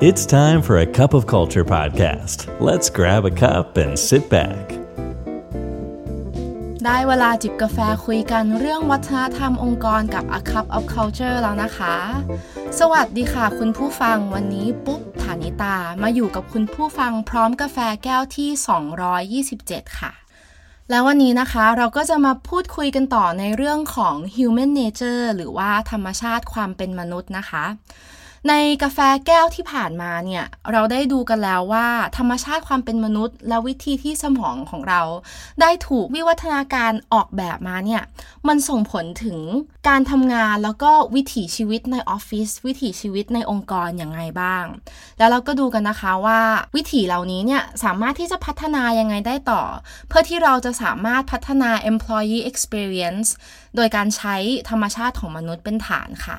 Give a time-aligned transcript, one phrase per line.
[0.00, 2.46] It's time for a cup of culture podcast.
[2.60, 4.64] Let's grab a cup and sit back.
[6.84, 11.96] ได้เวลาจิบกาแฟคุยกันเรื่องวัฒนธรรมองค์กรกับ A Cup of Culture แล้วนะคะ
[12.78, 18.50] สวัสดีค่ะคุณผู้ฟังวันนี้ปุ๊บฐานิตา มาอยู่กับคุณผู้ฟังพร้อมกาแฟแก้วที่
[19.44, 20.12] 227 ค่ะ
[20.90, 27.66] แล้ววันนี้นะคะเราก็จะมาพูดคุยกันต่อในเรื่องของ human nature หรือว่าธรรมชาติความเป็นมนุษย์นะคะ
[28.48, 28.52] ใน
[28.82, 35.02] กาแฟแก้วที่ผ่านมาเนี่ยเราได้ดูกันแล้วว่า ธรรมชาติความเป็นมนุษย์ และวิธีที่สมองของเรา
[35.60, 38.02] ได้ถูกวิวัฒนาการออกแบบมาเนี่ย
[38.48, 39.38] มันส่งผลถึง
[39.88, 44.64] การทำงานแล้วก็วิถีชีวิตในออฟฟิศวิถีชีวิตในองค์กรอย่างไรบ้าง
[45.18, 46.40] แล้วเราก็ดูกันนะคะว่า
[46.76, 49.62] วิถีเหล่านี้เนี่ยสามารถที่จะพัฒนายังไงได้ต่อ
[50.08, 53.28] เพื่อที่เราจะสามารถพัฒนา employee experience
[53.76, 54.36] โดยการใช้
[54.68, 56.38] ธรรมชาติของมนุษย์เป็นฐานค่ะ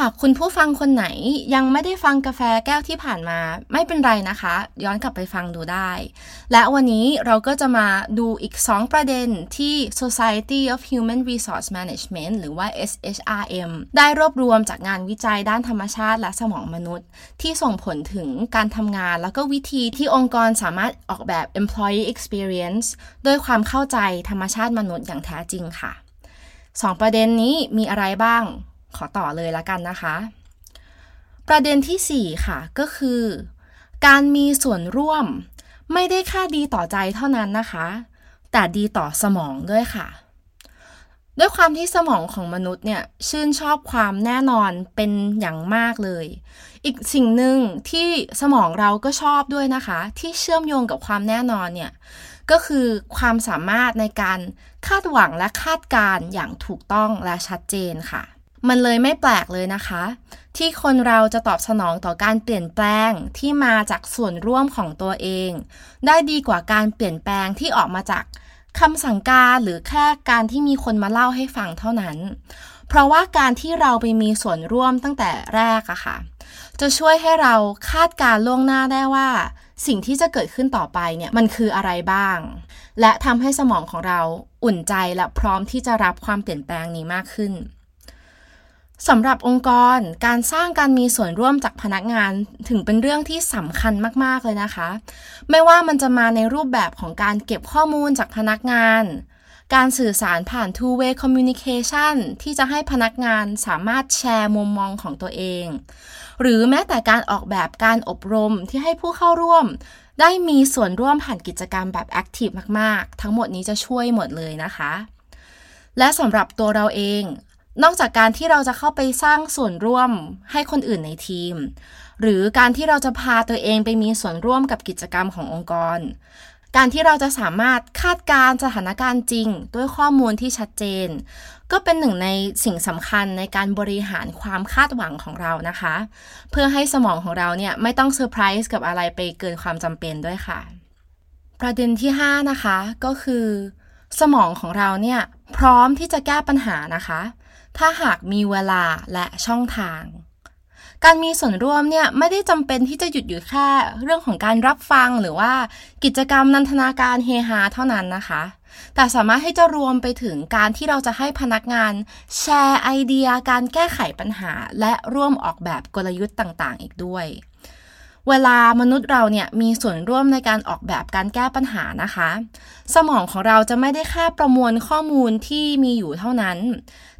[0.00, 1.06] หากคุณผู้ฟังคนไหน
[1.54, 3.38] ยังไม่ได้ฟังกาแฟแก้วที่ผ่านมา
[3.72, 5.90] ไม่เป็นไรนะคะ ย้อนกลับไปฟังดูได้
[6.52, 7.86] และวันนี้เราก็จะมา
[8.18, 17.06] ดูอีก 2 ประเด็นที่ Society of Human Resource Management หรือว่า SHRM ได้รวบรวมจากงานวิจัยด้านธรรมชาติและสมองมนุษย์
[17.42, 22.86] ที่ส่งผลถึงการทำงานแล้วก็วิธีที่องค์กรสามารถออกแบบ employee experience
[23.26, 25.92] ด้วยความเข้าใจธรรมชาติมนุษย์อย่างแท้จริงค่ะ
[26.46, 28.44] 2 ประเด็นนี้มีอะไรบ้าง
[28.96, 30.14] ขอต่อเลยละกันนะคะ
[31.48, 33.22] ประเด็นที่ 4 ค่ะ ก็คือ
[34.06, 35.26] การมีส่วนร่วม
[35.92, 37.86] ไม่ได้แค่ดีต่อใจเท่านั้นนะคะ
[38.52, 40.06] แต่ดีต่อสมองด้วยค่ะ
[41.38, 46.26] ด้วยความที่สมองของมนุษย์เนี่ยชื่นชอบความแน่นอนเป็นอย่างมากเลย
[46.84, 47.58] อีกสิ่งหนึ่ง
[47.90, 48.08] ที่
[48.40, 51.92] สมองเราก็ชอบด้วยนะคะ ที่เชื่อมโยงกับความแน่นอนเนี่ย
[52.50, 52.86] ก็คือ
[53.16, 54.38] ความสามารถในการ
[54.86, 58.22] คาดหวังและคาดการอย่างถูกต้องและชัดเจนค่ะ
[58.68, 60.04] มันเลยไม่แปลกเลยนะคะ
[60.56, 65.50] ที่คนเราจะตอบสนองต่อการเปลี่ยนแปลงที่มาจากส่วนร่วมของตัวเอง
[66.06, 68.24] ได้ดีกว่าการเปลี่ยนแปลงที่ออกมาจาก
[68.78, 72.16] คำสั่งการหรือแค่การที่มีคนมาเล่าให้ฟังเท่านั้น
[72.88, 76.16] เพราะว่าการที่เราไปมีส่วนร่วมตั้งแต่แรกอะค่ะ
[76.80, 77.54] จะช่วยให้เรา
[77.90, 79.28] คาดการล่วงหน้าได้ว่า
[79.86, 82.38] สิ่งที่จะเกิดขึ้นต่อไปเนี่ยมันคืออะไรบ้าง
[83.00, 84.20] และทำให้สมองของเรา
[84.64, 87.52] อุ่นใจและพร้อมที่จะรับความเปลี่ยนแปลงนี้มากขึ้น
[89.08, 92.32] สำหรับองค์กรการสร้างการมีส่วนร่วมจากพนักงาน
[92.68, 93.92] ถึงเป็นเรื่องที่สำคัญ
[94.24, 94.88] มากๆเลยนะคะ
[95.50, 99.04] ไม่ว่ามันจะมาในรูปแบบของการเก็บข้อมูลจากพนักงาน
[99.74, 105.66] การสื่อสารผ่าน two way communication ที่จะให้พนักงานสามารถแชร์มุมมองของตัวเอง
[106.40, 109.66] หรือแม้แต่การออกแบบการอบรมที่ให้ผู้เข้าร่วม
[110.20, 112.48] ได้มีส่วนร่วมผ่านกิจกรรมแบบแอคทีฟ
[112.78, 114.92] มากๆ ทั้งหมดนี้จะช่วยหมดเลยนะคะ
[115.98, 117.24] และสำหรับตัวเราเอง
[117.82, 120.10] นอกจากการที่เราจะเข้าไปสร้างส่วนร่วม
[120.52, 121.54] ให้คนอื่นในทีม
[122.20, 125.98] หรือการที่เราจะพาตัวเองไปมีส่วนร่วมกับกิจกรรมขององค์กร
[126.76, 131.08] การที่เราจะสามารถคาดการสถานการณ์จริง ด้วยข้อมูลที่ชัดเจน
[131.72, 132.28] ก็เป็นหนึ่งใน
[132.64, 135.94] สิ่งสำคัญในการบริหารความคาดหวังของเรานะคะ
[136.50, 140.60] เพื่อให้สมองของเราเนี่ยไม่ต้องเซอร์ไพรส์กับอะไรไปเกินความจำเป็นด้วยค่ะ
[141.60, 143.46] ประเด็นที่ 5 นะคะก็คือ
[144.20, 145.20] สมองของเราเนี่ย
[145.56, 147.20] พร้อมที่จะแก้ปัญหานะคะ
[147.78, 150.02] ถ้าหากมีเวลาและช่องทาง
[151.04, 153.68] การมีส่วนร่วมเนี่ยไม่ได้จำเป็นที่จะหยุดอยู่แค่
[154.02, 155.52] เรื่องของการรับฟังหรือว่า
[156.04, 158.42] กิจกรรมนันทนาการเฮฮาเท่านั้นนะคะ
[158.94, 161.92] แต่สามารถให้จะรวมไปถึงการที่เราจะให้พนักงาน
[162.38, 167.26] แชร์ไอเดีย การแก้ไขปัญหา และร่วมออกแบบกลยุทธ์ต่างๆ อีกด้วย
[168.28, 172.30] เวลามนุษย์เราเนี่ยมีส่วนร่วมในการออกแบบการแก้ปัญหานะคะ
[172.94, 176.58] สมองของเราจะไม่ได้แค่ประมวลข้อมูลที่มีอยู่เท่านั้น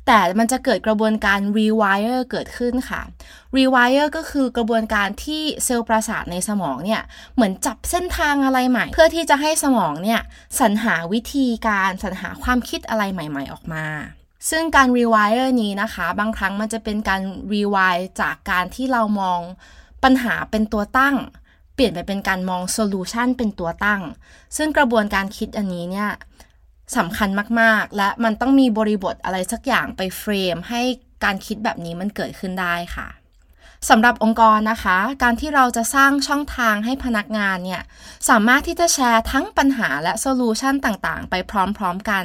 [0.07, 3.01] แต่มันจะเกิดกระบวนการ rewire เกิดขึ้นค่ะ
[3.57, 7.03] rewire ก็คือกระบวนการที่เซลล์ประสาทในสมองเนี่ย
[7.35, 10.21] เหมือนจับเส้นทางอะไรใหม่ เพื่อที่จะให้สมองเนี่ย
[10.61, 13.87] สรรหาวิธีการสรรหาความคิดอะไรใหม่ ๆ ออกมา
[14.51, 19.41] ซึ่งการ rewire นี้นะคะ บางครั้งมันจะเป็นการ rewire จากการที่เรามอง
[20.05, 21.17] ปัญหาเป็นตัวตั้ง
[21.75, 24.03] เปลี่ยนไปเป็นการมองโซลูชันเป็นตัวตั้ง
[24.57, 26.11] ซึ่งกระบวนการคิดอันนี้เนี่ย
[26.97, 27.29] สำคัญ
[27.61, 30.83] มากๆ และมันต้องมีบริบทอะไรสักอย่างไปเฟรม ให้
[31.25, 33.09] การคิดแบบนี้มันเกิดขึ้นได้ค่ะ
[33.89, 37.83] สำหรับองค์กรนะคะ การที่เราจะสร้างช่องทางให้พนักงานเนี่ย
[38.29, 41.53] สามารถที่จะแชร์ทั้งปัญหาและ solution ต่างๆ ไปพ
[41.83, 42.25] ร้อมๆกัน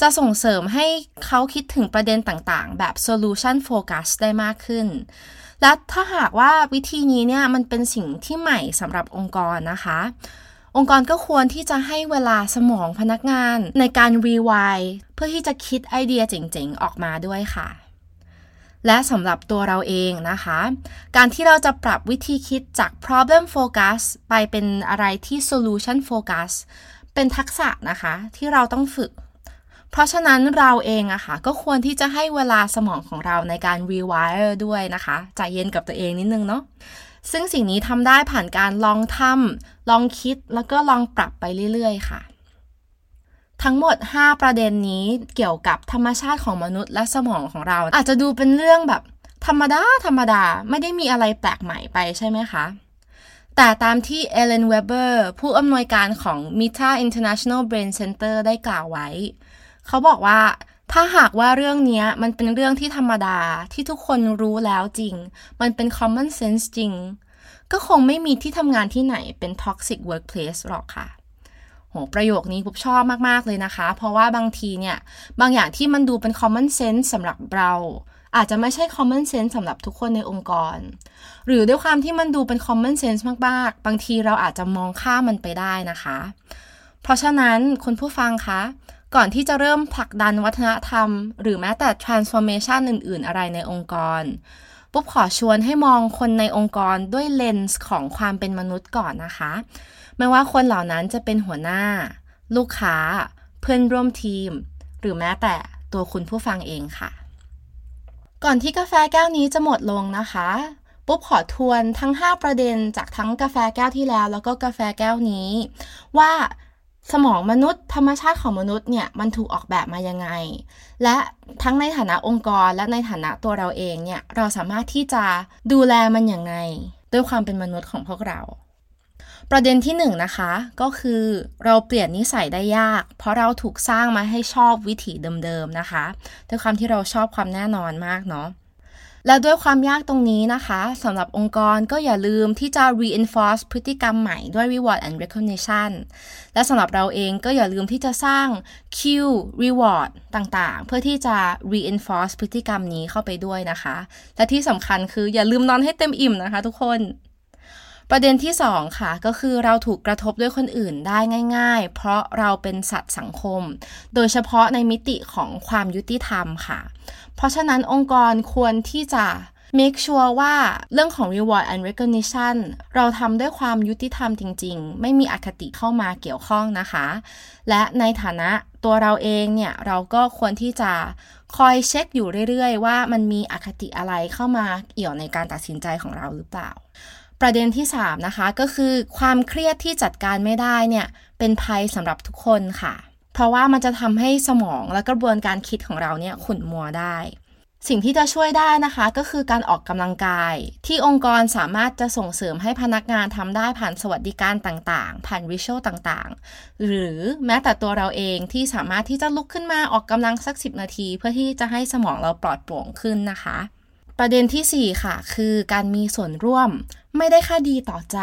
[0.00, 0.86] จะส่งเสริมให้
[1.26, 4.86] เขาคิดถึงประเด็นต่างๆ แบบ solution focus ได้มากขึ้น
[5.62, 10.00] และถ้าหากว่าวิธีนี้เนี่ยมันเป็นสิ่งที่ใหม่สำหรับองค์กรนะคะ
[10.76, 14.80] องค์กรก็ควรที่จะให้เวลาสมองพนักงานในการ rewire
[15.14, 17.68] เพื่อที่จะคิดไอเดียเจ๋งๆ ออกมาด้วยค่ะ
[18.86, 20.60] และสำหรับตัวเราเองนะคะ
[21.16, 26.52] การที่เราจะปรับวิธีคิดจาก problem focus ไปเป็นอะไรที่ solution focus
[27.14, 29.10] เป็นทักษะนะคะที่เราต้องฝึก
[29.90, 36.62] เพราะฉะนั้นเราเองอะคะ่ะก็ควรที่จะให้เวลาสมองของเราในการ rewire ด้วยนะคะใจเย็นกับตัวเองนิดนึงเนาะ
[37.30, 42.20] ซึ่งสิ่งนี้ทำได้ผ่านการลองทำลองคิดแล้วก็ลองปรับไปเรื่อยๆ ค่ะ
[43.62, 45.04] ทั้งหมด 5 ประเด็นนี้
[45.36, 49.02] เกี่ยวกับธรรมชาติของมนุษย์และสมองของเรา อาจจะดูเป็นเรื่องแบบ
[49.46, 52.64] ธรรมดา ธรรมดา ไม่ได้มีอะไรแปลกใหม่ไปใช่ไหมคะ
[53.56, 59.08] แต่ตามที่เอเลนเวเบอร์ผู้อำนวยการของ Meta International Brain Center ได้กล่าวไว้
[59.90, 60.40] เขาบอกว่า
[60.92, 63.38] ถ้าหากว่าเรื่องนี้มันเป็นเรื่องที่ธรรมดา
[63.72, 65.14] ที่ทุกคนรู้แล้วจริง
[65.60, 66.92] มันเป็น common sense จริง
[67.72, 71.08] ก็คงไม่มีที่ทำงานที่ไหนเป็น toxic workplace หรอกค่ะ
[71.90, 74.96] โหประโยคนี้ปุ๊บชอบมาก ๆ เลยนะคะ เพราะว่าบางทีเนี่ย
[75.40, 77.72] บางอย่างที่มันดูเป็น common sense สำหรับเรา
[78.36, 80.78] อาจจะไม่ใช่ common sense สำหรับทุกคนในองค์กร
[81.46, 86.18] หรือด้วยความที่มันดูเป็น common sense มาก ๆ บางทีเราอาจจะมองข้ามมันไปได้นะคะ
[87.02, 88.60] เพราะฉะนั้นคุณผู้ฟังคะ
[89.14, 91.08] ก่อนที่จะเริ่มผลักดันวัฒนธรรม
[91.42, 94.22] หรือแม้แต่ transformation อื่น ๆ อะไรในองค์กร
[94.92, 99.52] ปุ๊บขอชวนให้มองคนในองค์กรด้วยเลนส์ของความเป็นมนุษย์ก่อนนะคะ
[100.18, 101.82] ไม่ว่าคนเหล่านั้นจะเป็นหัวหน้า
[102.56, 102.96] ลูกค้า
[103.60, 104.50] เพื่อนร่วมทีม
[105.00, 105.54] หรือแม้แต่
[105.92, 107.10] ตัวคุณผู้ฟังเองค่ะ
[108.44, 110.48] ก่อนที่กาแฟแก้วนี้จะหมดลงนะคะ
[111.06, 115.50] ปุ๊บขอทวนทั้ง 5 ประเด็นจากทั้งกาแฟแก้วที่แล้ว แล้วก็กาแฟแก้วนี้
[116.18, 116.32] ว่า
[117.12, 120.28] สมองมนุษย์ธรรมชาติของมนุษย์เนี่ยมันถูกออกแบบมายังไง
[121.02, 121.16] และ
[121.62, 125.24] ทั้งในฐานะองค์กรและในฐานะตัวเราเองเนี่ยเราสามารถที่จะ
[125.72, 126.54] ดูแลมันอย่างไง
[127.12, 128.40] ด้วยความเป็นมนุษย์ของพวกเรา
[129.50, 131.22] ประเด็นที่1นนะคะก็คือ
[131.64, 135.12] เราเปลี่ยนนิสัยได้ยาก เพราะเราถูกสร้างมาให้ชอบวิถี
[135.44, 136.04] เดิมๆนะคะ
[136.48, 138.46] ด้วยความที่เราชอบความแน่นอนมากเนาะ
[139.26, 145.90] และด้วยความยากตรงนี้นะคะสำหรับองค์กรก็อย่าลืมที่จะ reinforce พฤติกรรมใหม่ด้วย reward and recognition
[146.54, 148.46] และสำหรับเราเองก็อย่าลืมที่จะสร้าง
[148.98, 151.36] cue reward ต่างๆ เพื่อที่จะ
[151.72, 153.96] reinforce พฤติกรรมนี้เข้าไปด้วยนะคะ
[154.36, 157.00] และที่สำคัญคืออย่าลืมนอนให้เต็มอิ่มนะคะทุกคน
[158.10, 161.18] ประเด็นที่ 2 ค่ะ ก็คือเราถูกกระทบด้วยคนอื่นได้
[161.56, 163.62] ง่าย ๆ เพราะเราเป็นสัตว์สังคม
[164.14, 166.80] โดยเฉพาะในมิติของความยุติธรรมค่ะ
[167.36, 169.26] เพราะฉะนั้นองค์กรควรที่จะ
[169.78, 170.54] make sure ว่า
[170.92, 172.56] เรื่องของ reward and recognition
[172.94, 177.06] เราทำด้วยความยุติธรรมจริง ๆ ไม่มีอคติเข้ามาเกี่ยวข้องนะคะ
[177.68, 178.50] และในฐานะ
[178.84, 180.92] ตัวเราเองเนี่ย เราก็ควรที่จะ
[181.56, 186.70] คอยเช็คอยู่เรื่อย ๆ ว่ามันมีอคติอะไรเข้ามาเกี่ยวในการตัดสินใจของเราหรือเปล่า
[187.40, 191.06] ประเด็นที่ 3 นะคะ ก็คือความเครียดที่จัดการไม่ได้เนี่ย
[191.38, 192.94] เป็นภัยสำหรับทุกคนค่ะ
[193.34, 197.16] เพราะว่ามันจะทำให้สมองและกระบวนการคิดของเราเนี่ยขุ่นมัวได้
[197.88, 200.54] สิ่งที่จะช่วยได้นะคะ ก็คือการออกกำลังกาย
[200.86, 213.58] ที่องค์กรสามารถจะส่งเสริมให้พนักงานทำได้ผ่านสวัสดิการต่างๆ ผ่านวิชวลต่างๆ หรือแม้แต่ตัวเราเองที่สามารถที่จะลุกขึ้นมาออกกำลังสัก 10 นาที เพื่อที่จะให้สมองเราปลอดโปร่งขึ้นนะคะ
[214.22, 216.70] ประเด็นที่ 4 ค่ะ คือการมีส่วนร่วม
[217.16, 218.18] ไม่ได้แค่ดีต่อใจ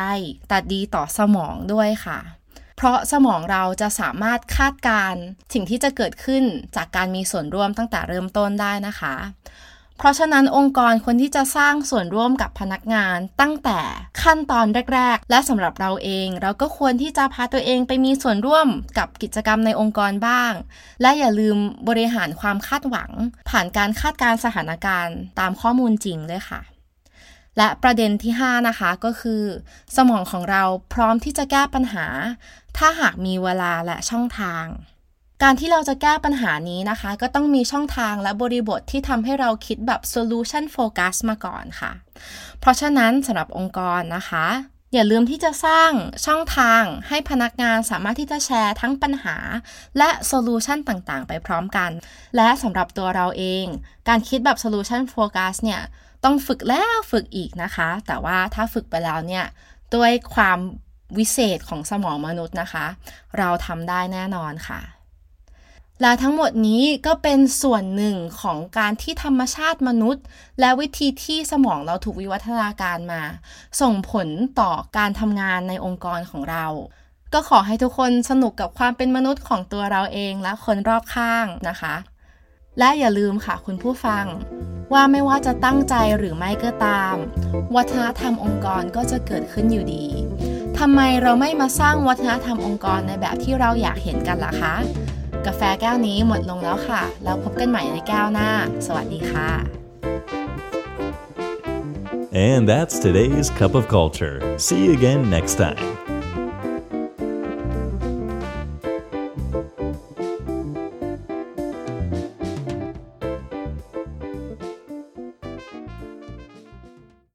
[0.48, 2.20] แต่ดีต่อสมองด้วยค่ะ
[2.76, 5.14] เพราะสมองเราจะสามารถคาดการ
[5.54, 6.44] สิ่งที่จะเกิดขึ้น
[6.76, 9.16] จากการมีส่วนร่วมตั้งแต่เริ่มต้นได้นะคะ
[9.98, 13.80] เพราะฉะนั้นองค์กรควรที่จะสร้างส่วนร่วมกับพนักงานตั้งแต่
[14.22, 18.68] ขั้นตอนแรก ๆ และสำหรับเราเอง เราก็ควรที่จะพาตัวเองไปมีส่วนร่วม
[18.98, 20.54] กับกิจกรรมในองค์กรบ้าง
[21.02, 21.58] และอย่าลืม
[21.90, 23.12] บริหารความคาดหวัง
[23.50, 26.62] ผ่านการคาดการสถานการณ์ตามข้อมูลจริงด้วยค่ะ
[27.58, 29.44] และประเด็นที่ 5 นะคะก็คือ
[29.96, 32.06] สมองของเราพร้อมที่จะแก้ปัญหา
[32.78, 34.66] ถ้าหากมีเวลาและช่องทาง
[35.44, 41.92] การที่เราจะแก้ปัญหานี้นะคะ ก็ต้องมีช่องทางและบริบทที่ทำให้เราคิดแบบ solution focus มาก่อนค่ะ
[42.60, 44.46] เพราะฉะนั้นสำหรับองค์กรนะคะ
[44.94, 45.92] อย่าลืมที่จะสร้าง
[46.26, 49.38] ช่องทางให้พนักงานสามารถที่จะแชร์ทั้งปัญหา
[49.98, 51.92] และโซลูชันต่างๆ ไปพร้อมกัน
[52.36, 53.66] และสำหรับตัวเราเอง
[54.08, 55.82] การคิดแบบ solution focus เนี่ย
[56.24, 59.46] ต้องฝึกแล้วฝึกอีกนะคะ แต่ว่าถ้าฝึกไปแล้วเนี่ย
[59.96, 60.60] ด้วยความ
[61.18, 62.86] วิเศษของสมองมนุษย์นะคะ
[63.38, 64.82] เราทำได้แน่นอนค่ะ
[66.02, 70.24] และทั้งหมดนี้ก็เป็นส่วนหนึ่งของการที่ธรรมชาติมนุษย์
[70.60, 73.22] และวิธีที่สมองเราถูกวิวัฒนาการมา
[73.82, 74.28] ส่งผล
[74.60, 76.66] ต่อการทำงานในองค์กรของเรา
[77.34, 81.96] ก็ขอให้ทุกคนสนุกกับความเป็นมนุษย์ของตัวเราเองและคนรอบข้างนะคะ
[82.80, 84.26] และอย่าลืมค่ะคุณผู้ฟัง
[84.94, 87.16] ว่าไม่ว่าจะตั้งใจหรือไม่ก็ตาม
[87.76, 90.06] วัฒนธรรมองค์กรก็จะเกิดขึ้นอยู่ดี
[90.80, 94.76] ทำไมเราไม่มาสร้างวัฒนธรรมองค์กรในแบบที่เราอยากเห็นกันล่ะคะ
[95.48, 98.50] กาแฟแก้วนี้หมดลงแล้วค่ะ แล้วพบกันใหม่ในแก้วหน้า
[98.86, 99.52] สวัสดีค่ะ
[102.50, 104.36] And that's today's Cup of Culture.
[104.58, 106.07] See you again next time.